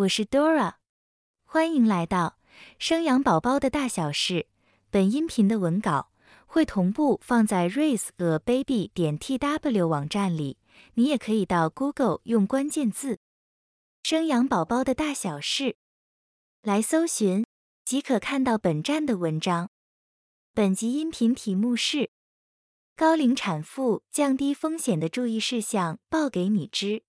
[0.00, 0.76] 我是 Dora，
[1.44, 2.38] 欢迎来到
[2.78, 4.46] 生养宝宝的大小事。
[4.88, 6.10] 本音频的文稿
[6.46, 10.56] 会同步放在 raise a baby 点 tw 网站里，
[10.94, 13.18] 你也可以到 Google 用关键字
[14.02, 15.76] “生养宝宝的大小事”
[16.62, 17.44] 来搜寻，
[17.84, 19.68] 即可看到本站的文章。
[20.54, 22.10] 本集音频题目是
[22.96, 27.02] 高龄产妇降低风险的注意事项，报给你知。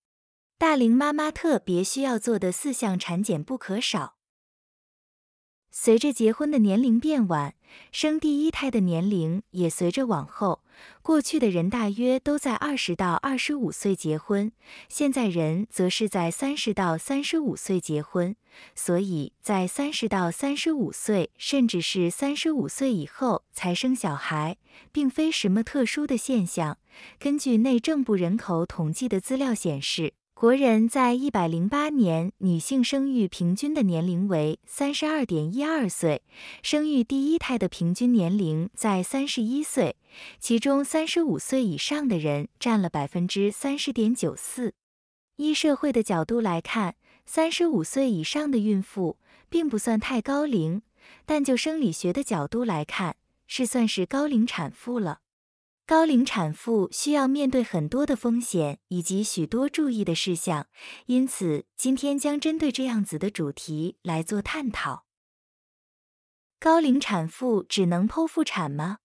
[0.62, 4.14] 大龄妈妈特别需要做的四项产检不可少。
[5.72, 7.56] 随着结婚的年龄变晚，
[7.92, 10.62] 生第一胎的年龄也随着往后。
[11.02, 14.52] 过去的人大约都在二十到二十五岁结婚，
[14.88, 18.36] 现在人则是在三十到三十五岁结婚。
[18.76, 24.58] 所以在三十到三十五岁，甚至是三十五岁以后才生小孩，
[24.92, 26.78] 并非什么特殊的现象。
[27.18, 30.14] 根据内政部人口统计的资料显示。
[30.42, 36.23] 国人在一百零八年女性生育平均的年龄为三十二点一二岁，
[36.64, 39.97] 生育第一胎的平均年龄在三十一岁，
[40.39, 44.73] 其中三十五岁以上的人占了百分之三十点九四。
[45.36, 50.81] 依社会的角度来看，三十五岁以上的孕妇并不算太高龄，
[51.28, 55.19] 但就生理学的角度来看，是算是高龄产妇了。
[55.92, 60.67] 高龄产妇需要面对很多的风险以及许多注意的事项，
[61.08, 65.03] 因此今天将针对这样子的主题来做探讨。
[66.62, 69.00] 高龄产妇只能剖腹产吗？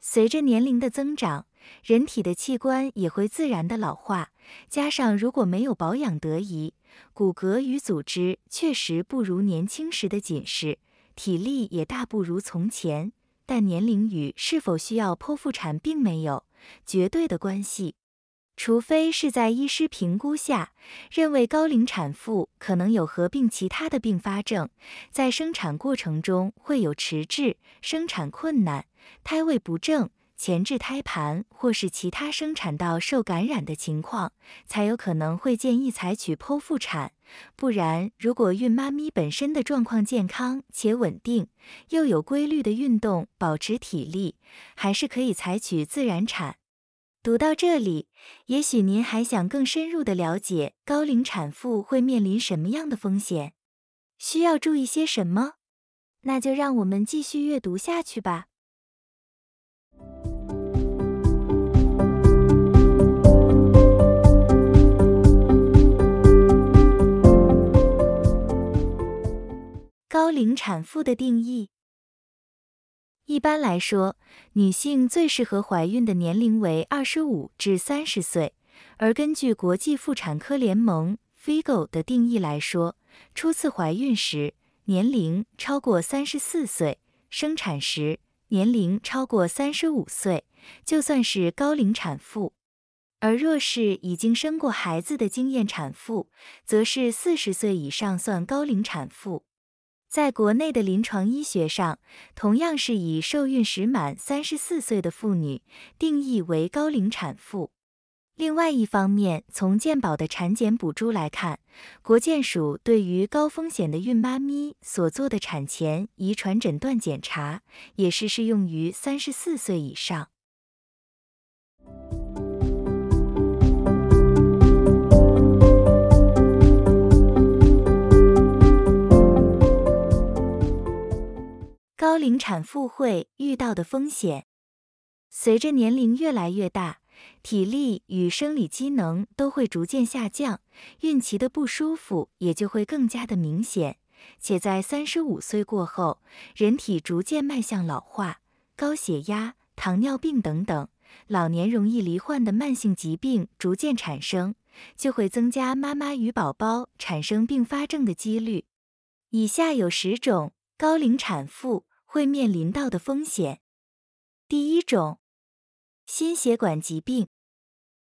[0.00, 1.46] 随着年龄的增长，
[1.82, 4.32] 人体的器官也会自然的老化，
[4.70, 6.72] 加上如果没有保养得宜，
[7.12, 10.78] 骨骼与组织确实不如年轻时的紧实，
[11.14, 13.12] 体力也大不如从前。
[13.46, 16.44] 但年龄与是否需要剖腹产并没有
[16.86, 17.94] 绝对的关系，
[18.56, 20.72] 除非是在医师评估下
[21.10, 24.70] 认为高龄产妇可能有合并其他的并发症，
[25.10, 28.86] 在生产过程中会有迟滞、生产困难、
[29.22, 30.08] 胎位不正。
[30.36, 34.32] 前置胎盘或是其他生产道受感染的情况，
[34.66, 37.12] 才有可能会建议采取剖腹产。
[37.56, 41.48] 不然，如果孕妈咪本身的状况健康且稳定，
[41.90, 44.36] 又有规律的运动，保持体力，
[44.74, 46.56] 还是可以采取自然产。
[47.22, 48.08] 读到这里，
[48.46, 53.54] 也许您还想更深入的了解高龄产妇会面临什么样的风险，
[54.18, 55.54] 需要注意些什么？
[56.22, 58.48] 那就让我们继续阅读下去吧。
[70.14, 71.70] 高龄产妇的定义，
[73.24, 74.16] 一般来说，
[74.52, 78.54] 女性最适合怀孕的年龄为二十五至三十岁。
[78.98, 82.96] 而根据国际妇产科联盟 （FIGO） 的定义来说，
[83.34, 84.54] 初次怀孕时
[84.84, 88.20] 年龄超过三十四岁，生产时
[88.50, 90.44] 年龄超过三十五岁，
[90.84, 92.54] 就算是高龄产妇。
[93.18, 96.30] 而若是已经生过孩子的经验产妇，
[96.64, 99.44] 则是四十岁以上算高龄产妇。
[100.14, 101.98] 在国内的临床医学上，
[102.36, 105.60] 同样是以受孕时满三十四岁的妇女
[105.98, 107.72] 定义为高龄产妇。
[108.36, 111.58] 另外一方面，从健保的产检补助来看，
[112.00, 117.62] 国健署对于高风险的孕妈咪所做的产前遗传诊断检查，
[117.96, 120.28] 也是适用于三十四岁以上。
[132.14, 134.46] 高龄产妇会遇到的风险，
[135.30, 137.00] 随着年龄越来越大，
[137.42, 140.60] 体力与生理机能都会逐渐下降，
[141.00, 143.98] 孕期的不舒服也就会更加的明显。
[144.38, 146.22] 且在三十五岁过后，
[146.54, 148.38] 人体逐渐迈向老化，
[148.76, 150.86] 高血压、糖尿病等等
[151.26, 154.54] 老年容易罹患的慢性疾病逐渐产生，
[154.96, 158.66] 就会增加妈妈与宝宝产生并发症的几率。
[159.30, 161.86] 以下有十种高龄产妇。
[162.14, 163.58] 会面临到的风险，
[164.46, 165.18] 第一种，
[166.06, 167.26] 心血管疾病。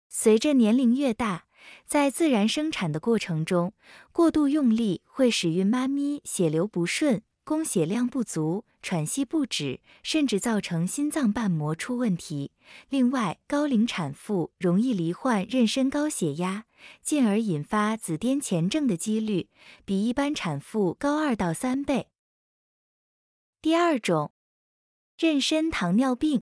[0.09, 1.45] 随着年龄越大，
[1.87, 3.73] 在自然生产的过程中，
[4.11, 12.51] 过度用力会使孕妈咪血流不顺、供血量不足、喘息不止，甚至造成心脏瓣膜出问题。
[12.89, 16.65] 另外，高龄产妇容易罹患妊娠高血压，
[17.01, 19.49] 进而引发子癫前症的几率，
[19.85, 22.10] 比一般产妇高二到三倍。
[23.63, 24.33] 第二种，
[25.19, 26.41] 妊娠糖尿病，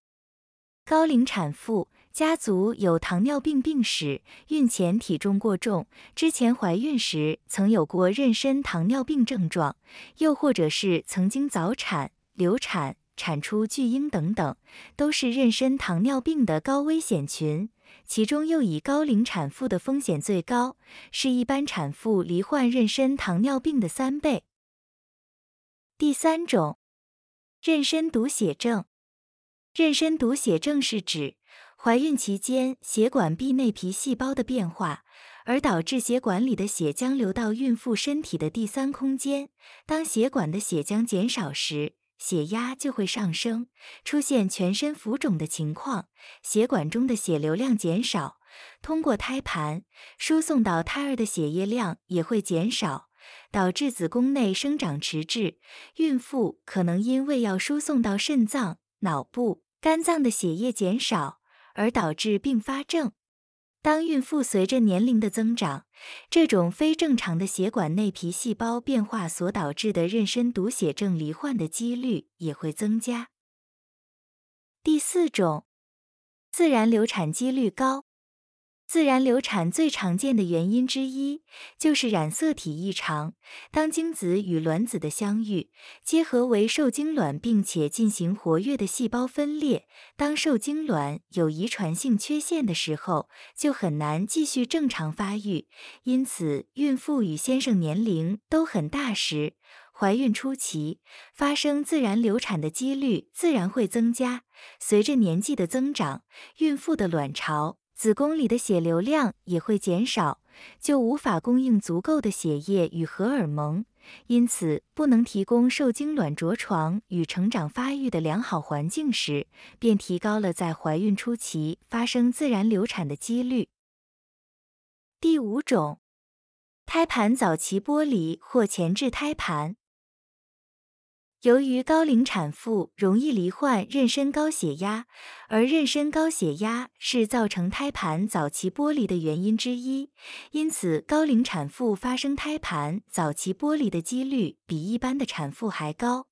[0.85, 9.75] 高龄产妇家族有糖尿病病史，孕前体重过重，之前怀孕时曾有过妊娠糖尿病症状，
[10.19, 14.57] 又或者是曾经早产、流产、产出巨婴等等，
[14.95, 17.69] 都是妊娠糖尿病的高危险群。
[18.07, 20.77] 其中又以高龄产妇的风险最高，
[21.11, 24.45] 是一般产妇罹患妊娠糖尿病的三倍。
[25.99, 26.79] 第三种，
[27.63, 28.85] 妊娠毒血症。
[29.75, 31.37] 妊娠毒血症是指
[31.77, 35.05] 怀孕期间血管壁内皮细胞的变化，
[35.45, 39.51] 而导致血管里的血浆流到孕妇身体的第三空间。
[39.87, 43.69] 当血管的血浆减少时，血压就会上升，
[44.05, 46.09] 出现全身浮肿的情况，
[46.43, 48.39] 血管中的血流量减少，
[48.83, 49.85] 通过胎盘
[50.17, 53.08] 输送到胎儿的血液量也会减少，
[53.51, 55.59] 导致子宫内生长迟滞。
[55.97, 61.41] 孕妇可能因为要输送到肾脏、脑部、肝脏的血液减少，
[61.75, 63.13] 而导致并发症。
[63.81, 65.87] 当孕妇随着年龄的增长，
[66.29, 73.29] 这种非正常的血管内皮细胞变化所导致的妊娠毒血症罹患的几率也会增加。
[74.83, 75.65] 第四种，
[76.51, 78.08] 自然流产几率高。
[78.89, 81.43] 自然流产最常见的原因之一
[81.79, 83.35] 就是染色体异常。
[83.71, 85.69] 当精子与卵子的相遇
[86.03, 89.87] 结合为受精卵，并且进行活跃的细胞分裂，
[90.17, 95.69] 当受精卵有遗传性缺陷的时候，就很难继续正常发育。
[96.05, 99.53] 因此，孕妇与先生年龄都很大时，
[99.93, 101.01] 怀孕初期
[101.35, 104.45] 发生自然流产的几率自然会增加。
[104.81, 106.23] 随着年纪的增长，
[106.57, 107.79] 孕妇的卵巢。
[107.99, 110.41] 子宫里的血流量也会减少，
[110.79, 113.85] 就无法供应足够的血液与荷尔蒙，
[114.29, 119.49] 因此不能提供受精卵着床与成长发育的良好环境时，
[119.81, 123.69] 便提高了在怀孕初期发生自然流产的几率。
[125.21, 125.99] 第五种，
[126.87, 129.75] 胎盘早期剥离或前置胎盘。
[131.43, 135.07] 由于高龄产妇容易罹患妊娠高血压，
[135.49, 140.11] 而妊娠高血压是造成胎盘早期剥离的原因之一，
[140.51, 146.27] 因此高龄产妇发生胎盘早期剥离的几率比一般的产妇还高。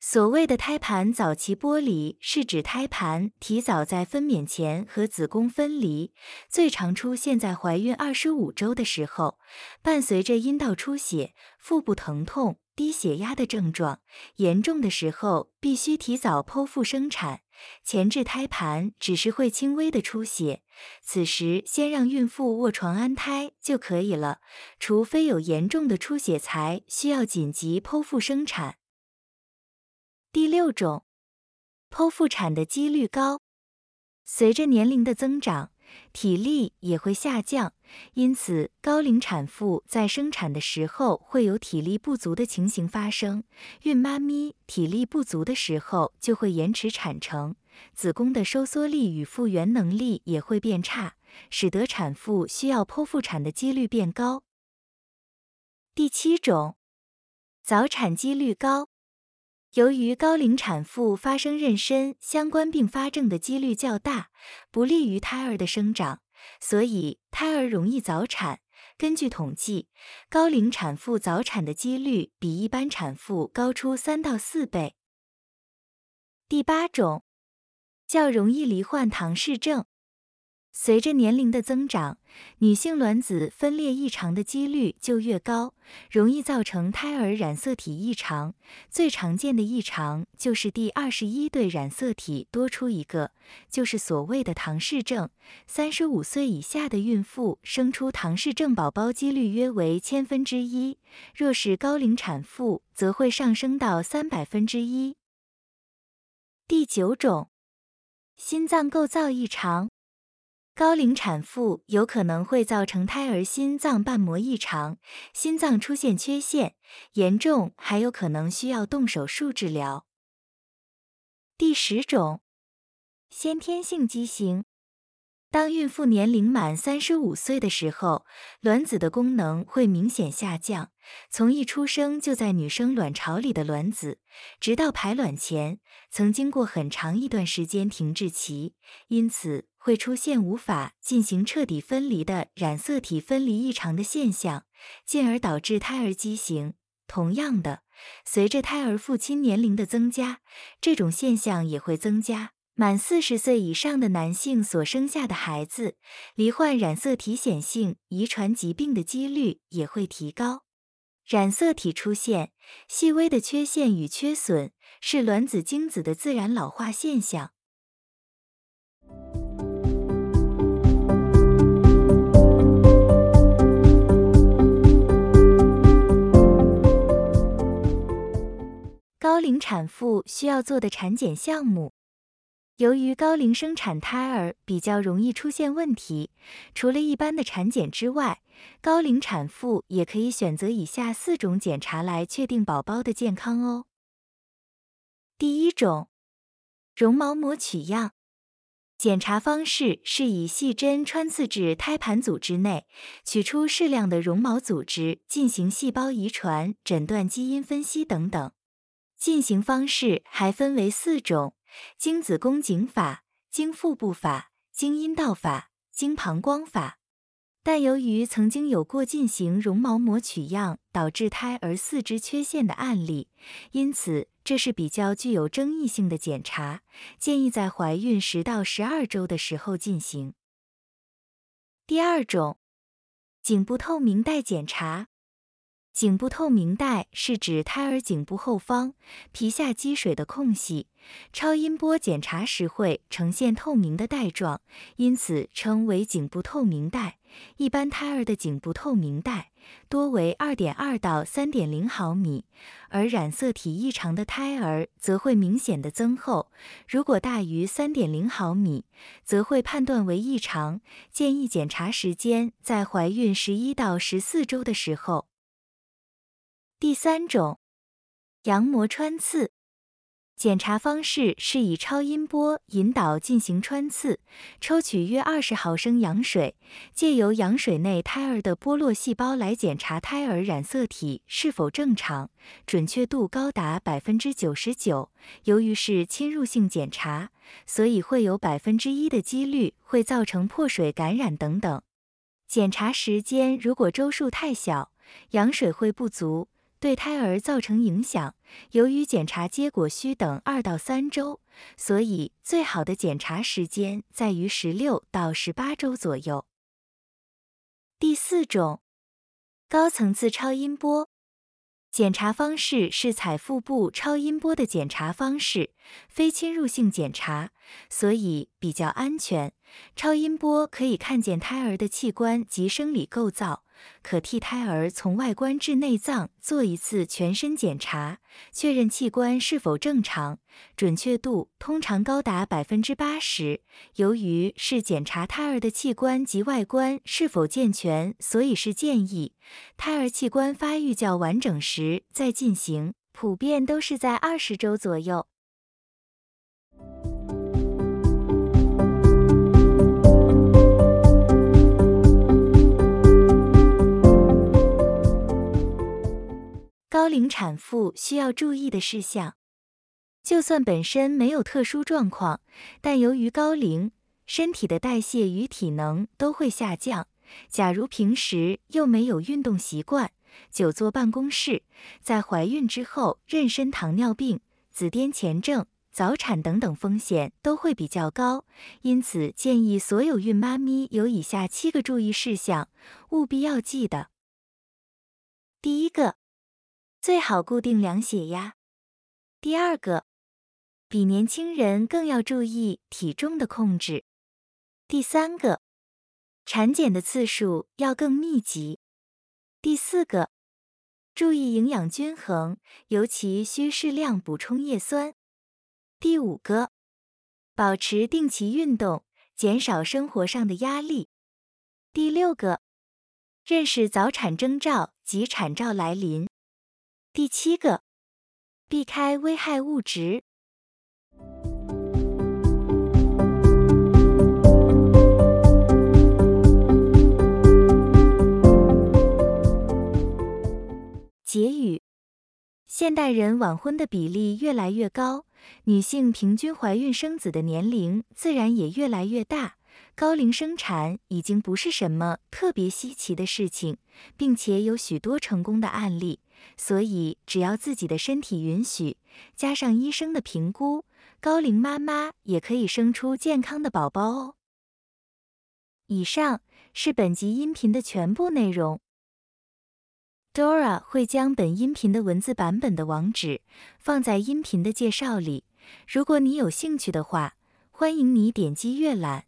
[0.00, 6.14] 所谓的胎盘早期剥离，是指胎盘提早在分娩前和子宫分离，
[6.48, 9.38] 最常出现在怀孕二十五周的时候，
[9.82, 12.58] 伴随着阴道出血、腹部疼痛。
[12.78, 14.02] 低血压的症状
[14.36, 17.40] 严重的时候，必须提早剖腹生产。
[17.82, 20.62] 前置胎盘只是会轻微的出血，
[21.02, 24.40] 此时先让孕妇卧床安胎就可以了，
[24.78, 28.78] 除非有严重的出血，才需要紧急剖腹生产。
[30.30, 31.04] 第六种，
[31.90, 33.40] 剖腹产的几率高，
[34.24, 35.72] 随着年龄的增长。
[36.12, 37.72] 体力也会下降，
[38.14, 43.44] 因此高龄产妇在生产的时候会有体力不足的情形发生。
[43.82, 47.54] 孕妈咪体力不足的时候，就会延迟产程，
[47.94, 51.14] 子宫的收缩力与复原能力也会变差，
[51.50, 54.42] 使得产妇需要剖腹产的几率变高。
[55.94, 56.76] 第七种，
[57.62, 58.88] 早产几率高。
[59.74, 64.30] 由于高龄产妇发生妊娠相关并发症的几率较大，
[64.70, 66.22] 不利于胎儿的生长，
[66.58, 68.60] 所以胎儿容易早产。
[68.96, 69.88] 根据统计，
[70.30, 74.96] 高龄产妇早产的几率比一般产妇高出三到四倍。
[76.48, 77.24] 第八种，
[78.06, 79.84] 较容易罹患唐氏症。
[80.80, 82.18] 随着年龄的增长，
[82.58, 85.74] 女性卵子分裂异常的几率就越高，
[86.08, 88.54] 容易造成胎儿染色体异常。
[88.88, 93.32] 最常见的异常就是第二十一对染色体多出一个，
[93.68, 95.28] 就是所谓的唐氏症。
[95.66, 100.98] 三十五岁以下的孕妇生出唐氏症宝宝几率约为千分之一，
[101.34, 105.16] 若是高龄产妇，则会上升到三百分之一。
[106.68, 107.50] 第九种，
[108.36, 109.90] 心脏构造异常。
[110.78, 114.98] 高龄产妇有可能会造成胎儿心脏瓣膜异常，
[115.34, 116.76] 心脏出现缺陷，
[117.14, 120.06] 严重还有可能需要动手术治疗。
[121.56, 122.42] 第十种，
[123.28, 124.66] 先天性畸形。
[125.50, 128.24] 当孕妇年龄满三十五岁的时候，
[128.60, 130.92] 卵子的功能会明显下降。
[131.28, 134.20] 从一出生就在女生卵巢里的卵子，
[134.60, 138.74] 直到排卵前，曾经过很长一段时间停滞期，
[139.08, 144.66] 因此会出现无法进行彻底分离的染色体分离异常的现象，
[145.06, 146.74] 进而导致胎儿畸形。
[147.06, 147.84] 同样的，
[148.22, 150.40] 随着胎儿父亲年龄的增加，
[150.78, 152.50] 这种现象也会增加。
[152.74, 155.96] 满四十岁以上的男性所生下的孩子，
[156.34, 160.64] 罹患染色体显性遗传疾病的几率也会提高。
[161.24, 162.52] 染色体出现
[162.88, 167.52] 细微的缺陷与缺损，是卵子精子的自然老化现象。
[179.68, 181.92] 产妇需要做的产检项目。
[182.78, 186.30] 由于高龄生产胎儿比较容易出现问题，
[186.74, 188.40] 除了一般的产检之外，
[188.80, 193.84] 高龄产妇也可以选择以下四种检查来确定宝宝的健康哦。
[195.36, 196.08] 第一种，
[196.96, 198.12] 绒毛膜取样
[198.96, 202.86] 检查方式是以细针穿刺至胎盘组织内，
[203.22, 208.50] 取出适量的绒毛组织，进行细胞遗传、诊断、基因分析等等。
[209.18, 211.54] 进行方式还分为四种。
[211.98, 216.98] 经子宫颈法、经腹部法、经阴道法、经膀胱法，
[217.62, 223.28] 但由于曾经有过进行绒毛膜取样导致胎儿四肢缺陷的案例，
[223.72, 226.82] 因此这是比较具有争议性的检查，
[227.18, 230.32] 建议在怀孕十到十二周的时候进行。
[231.86, 232.58] 第二种，
[233.42, 235.08] 颈部透明带检查。
[235.98, 238.94] 颈部透明带是指胎儿颈部后方
[239.32, 240.86] 皮下积水的空隙，
[241.32, 244.60] 超音波检查时会呈现透明的带状，
[244.94, 247.18] 因此称为颈部透明带。
[247.56, 249.50] 一般胎儿的颈部透明带
[249.88, 252.44] 多为二点二到三点零毫米，
[252.90, 256.52] 而染色体异常的胎儿则会明显的增厚。
[256.88, 258.84] 如果大于三点零毫米，
[259.24, 265.26] 则会判断为异常，建议检查时间在怀孕十一到十四周的时候。
[266.80, 267.58] 第三种，
[268.44, 269.50] 羊膜穿刺
[270.36, 274.20] 检查方式是以超音波引导进行穿刺，
[274.60, 276.54] 抽取约二十毫升羊水，
[276.94, 282.30] 借由羊水内胎儿的剥落细胞来检查胎儿染色体是否正常，
[282.64, 285.10] 准确度高达百分之九十九。
[285.44, 287.32] 由于是侵入性检查，
[287.66, 291.82] 所以会有百分之一的几率会造成破水感染等等。
[292.46, 294.92] 检查时间如果周数太小，
[295.30, 296.46] 羊水会不足。
[296.80, 298.34] 对胎儿造成影响。
[298.72, 301.40] 由于检查结果需等二到三周，
[301.76, 306.46] 所以最好的检查时间在于十六到十八周左右。
[307.98, 308.80] 第四种，
[309.68, 311.08] 高层次超音波。
[311.90, 315.70] 检查方式是采腹部超音波的检查方式，
[316.06, 317.50] 非侵入性检查，
[317.88, 319.52] 所以比较安全。
[319.96, 323.64] 超音波可以看见胎儿的器官及生理构造，
[324.02, 328.18] 可替胎儿从外观至内脏做一次全身检查，
[328.52, 330.38] 确认器官是否正常，
[330.76, 333.62] 准确度通常高达百分之八十。
[333.96, 339.34] 由于是检查胎儿的器官及外观是否健全，所以是建议
[339.76, 345.26] 胎儿器官发育较完整时再进行，普遍都是在二十周左右。
[357.18, 359.34] 龄产妇需要注意的事项：
[360.22, 362.40] 就算本身没有特殊状况，
[362.80, 363.90] 但由于高龄，
[364.24, 367.08] 身体的代谢与体能都会下降。
[367.48, 370.12] 假如平时又没有运动习惯，
[370.52, 371.64] 久坐办公室，
[372.00, 374.38] 在怀孕之后，妊娠糖尿病、
[374.70, 378.44] 子癫前症、早产等等风险都会比较高。
[378.82, 382.68] 因此，建议所有孕妈咪有以下七个注意事项，
[383.10, 384.10] 务必要记得。
[385.60, 386.14] 第一个。
[387.08, 388.54] 最好固定量血压。
[389.40, 390.04] 第二个，
[390.88, 394.04] 比年轻人更要注意体重的控制。
[394.86, 395.62] 第三个，
[396.44, 398.78] 产检的次数要更密集。
[399.62, 400.28] 第四个，
[401.14, 405.14] 注意营养均衡，尤其需适量补充叶酸。
[405.98, 406.72] 第五个，
[407.54, 411.08] 保持定期运动，减少生活上的压力。
[411.94, 412.60] 第六个，
[413.46, 416.28] 认识早产征兆及产兆来临。
[417.18, 417.82] 第七个，
[418.68, 420.22] 避开危害物质。
[431.24, 431.82] 结语：
[432.68, 435.26] 现代人晚婚的比例越来越高，
[435.64, 439.57] 女性平均怀孕生子的年龄自然也越来越大。
[439.94, 443.76] 高龄生产已经不是什么特别稀奇的事情，
[444.16, 446.20] 并且有许多成功的案例。
[446.56, 448.96] 所以，只要自己的身体允许，
[449.34, 450.84] 加上医生的评估，
[451.20, 454.34] 高龄妈妈也可以生出健康的宝宝哦。
[455.88, 456.42] 以上
[456.72, 458.80] 是本集音频的全部内容。
[460.32, 463.40] Dora 会将本音频的文字版本的网址
[463.80, 465.42] 放在音频的介绍里，
[465.88, 467.34] 如果你有兴趣的话，
[467.72, 469.27] 欢迎你点击阅览。